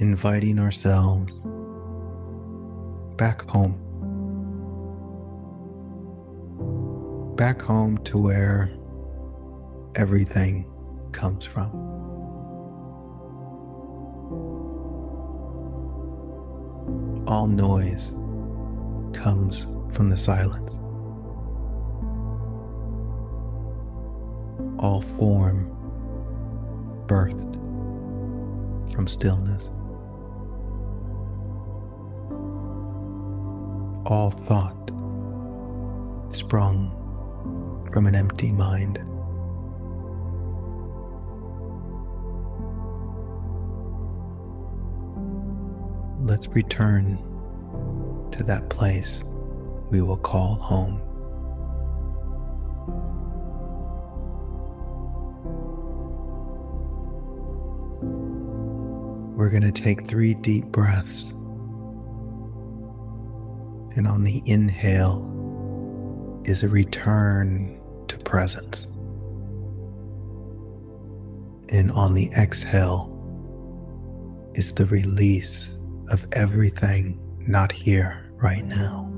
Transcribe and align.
inviting 0.00 0.58
ourselves 0.58 1.38
back 3.16 3.48
home. 3.48 3.89
Back 7.40 7.62
home 7.62 7.96
to 8.04 8.18
where 8.18 8.70
everything 9.94 10.70
comes 11.10 11.46
from. 11.46 11.70
All 17.26 17.46
noise 17.46 18.10
comes 19.14 19.62
from 19.90 20.10
the 20.10 20.18
silence. 20.18 20.78
All 24.78 25.00
form 25.00 25.74
birthed 27.06 27.56
from 28.92 29.06
stillness. 29.06 29.70
all 34.06 34.30
thought 34.30 34.90
sprung 36.32 36.99
from 37.92 38.06
an 38.06 38.14
empty 38.14 38.52
mind. 38.52 38.98
Let's 46.20 46.48
return 46.48 47.18
to 48.32 48.44
that 48.44 48.68
place 48.70 49.24
we 49.90 50.02
will 50.02 50.16
call 50.16 50.54
home. 50.54 51.00
We're 59.36 59.50
going 59.50 59.62
to 59.62 59.72
take 59.72 60.06
three 60.06 60.34
deep 60.34 60.66
breaths. 60.66 61.30
And 63.96 64.06
on 64.06 64.22
the 64.22 64.42
inhale 64.44 65.26
is 66.44 66.62
a 66.62 66.68
return 66.68 67.79
presence. 68.30 68.86
And 71.68 71.90
on 71.92 72.14
the 72.14 72.30
exhale 72.36 73.08
is 74.54 74.72
the 74.72 74.86
release 74.86 75.76
of 76.10 76.26
everything 76.32 77.20
not 77.46 77.72
here 77.72 78.32
right 78.36 78.64
now. 78.64 79.08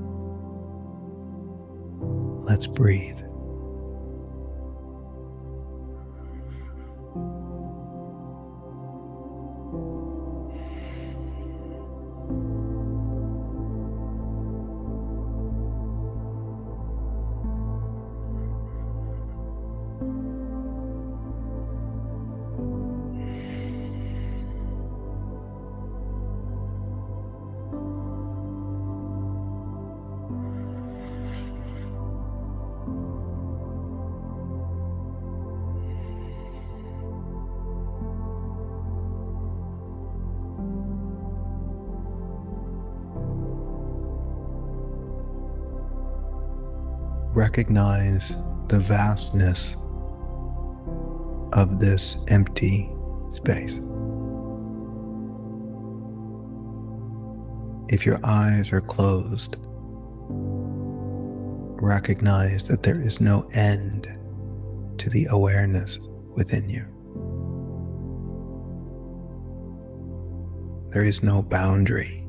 Let's 2.43 2.67
breathe. 2.67 3.21
Recognize 47.35 48.37
the 48.69 48.79
vastness 48.79 49.77
of 51.53 51.81
this 51.81 52.25
empty 52.29 52.91
space. 53.31 53.79
If 57.89 58.07
your 58.07 58.19
eyes 58.25 58.73
are 58.73 58.81
closed, 58.81 59.57
recognize 61.83 62.69
that 62.69 62.83
there 62.83 63.01
is 63.01 63.21
no 63.21 63.49
end 63.55 64.07
to 64.99 65.11
the 65.11 65.27
awareness 65.31 65.99
within 66.35 66.71
you. 66.71 66.87
There 70.93 71.05
is 71.05 71.23
no 71.23 71.43
boundary. 71.43 72.27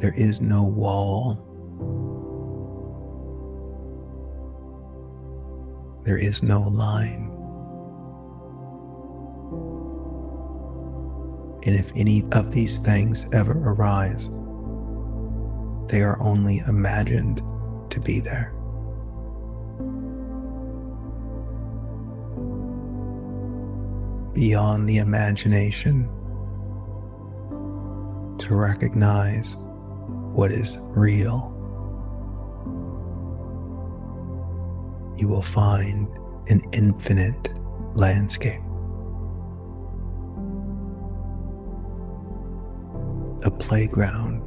There 0.00 0.14
is 0.16 0.40
no 0.40 0.64
wall 0.64 1.53
There 6.04 6.18
is 6.18 6.42
no 6.42 6.60
line. 6.60 7.30
And 11.66 11.74
if 11.74 11.90
any 11.96 12.24
of 12.32 12.52
these 12.52 12.76
things 12.76 13.26
ever 13.32 13.52
arise, 13.52 14.28
they 15.88 16.02
are 16.02 16.20
only 16.20 16.58
imagined 16.68 17.42
to 17.90 18.00
be 18.00 18.20
there. 18.20 18.52
Beyond 24.34 24.86
the 24.88 24.98
imagination, 24.98 26.04
to 28.38 28.54
recognize 28.54 29.56
what 30.34 30.52
is 30.52 30.76
real. 30.80 31.53
You 35.16 35.28
will 35.28 35.42
find 35.42 36.08
an 36.48 36.60
infinite 36.72 37.50
landscape. 37.94 38.60
A 43.44 43.50
playground 43.50 44.42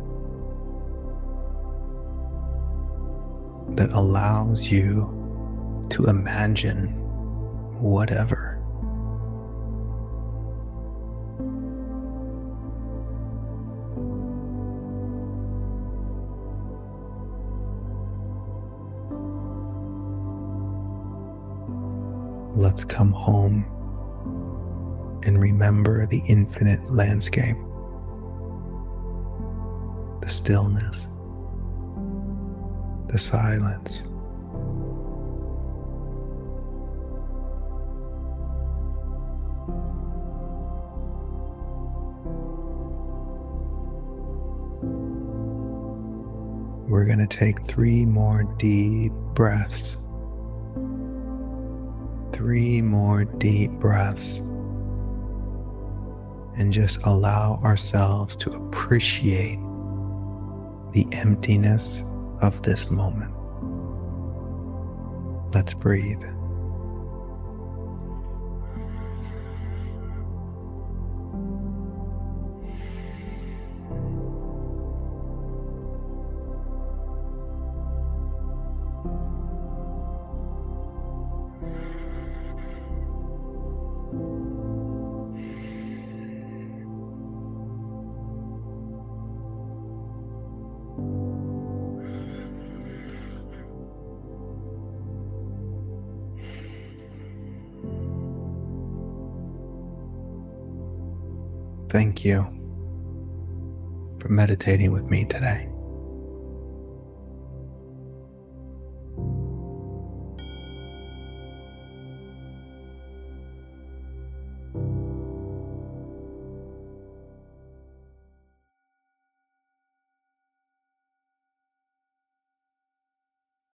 that 3.77 3.91
allows 3.93 4.69
you 4.71 5.13
to 5.89 6.05
imagine 6.07 6.87
whatever. 7.79 8.56
Let's 22.57 22.83
come 22.83 23.11
home 23.11 23.63
and 25.25 25.39
remember 25.39 26.07
the 26.07 26.23
infinite 26.27 26.89
landscape, 26.89 27.55
the 30.21 30.27
stillness, 30.27 31.07
the 33.09 33.19
silence. 33.19 34.05
We're 46.89 47.05
going 47.05 47.19
to 47.19 47.27
take 47.27 47.63
three 47.65 48.03
more 48.03 48.43
deep 48.57 49.11
breaths 49.35 49.97
three 52.37 52.83
more 52.83 53.23
deep 53.23 53.71
breaths 53.71 54.37
and 56.55 56.71
just 56.71 57.03
allow 57.03 57.59
ourselves 57.63 58.35
to 58.35 58.51
appreciate 58.51 59.57
the 60.91 61.07
emptiness 61.13 62.03
of 62.43 62.61
this 62.61 62.91
moment. 62.91 63.33
Let's 65.51 65.73
breathe. 65.73 66.21
Thank 101.97 102.23
you 102.23 102.43
for 104.19 104.29
meditating 104.29 104.91
with 104.91 105.05
me 105.05 105.25
today. 105.25 105.67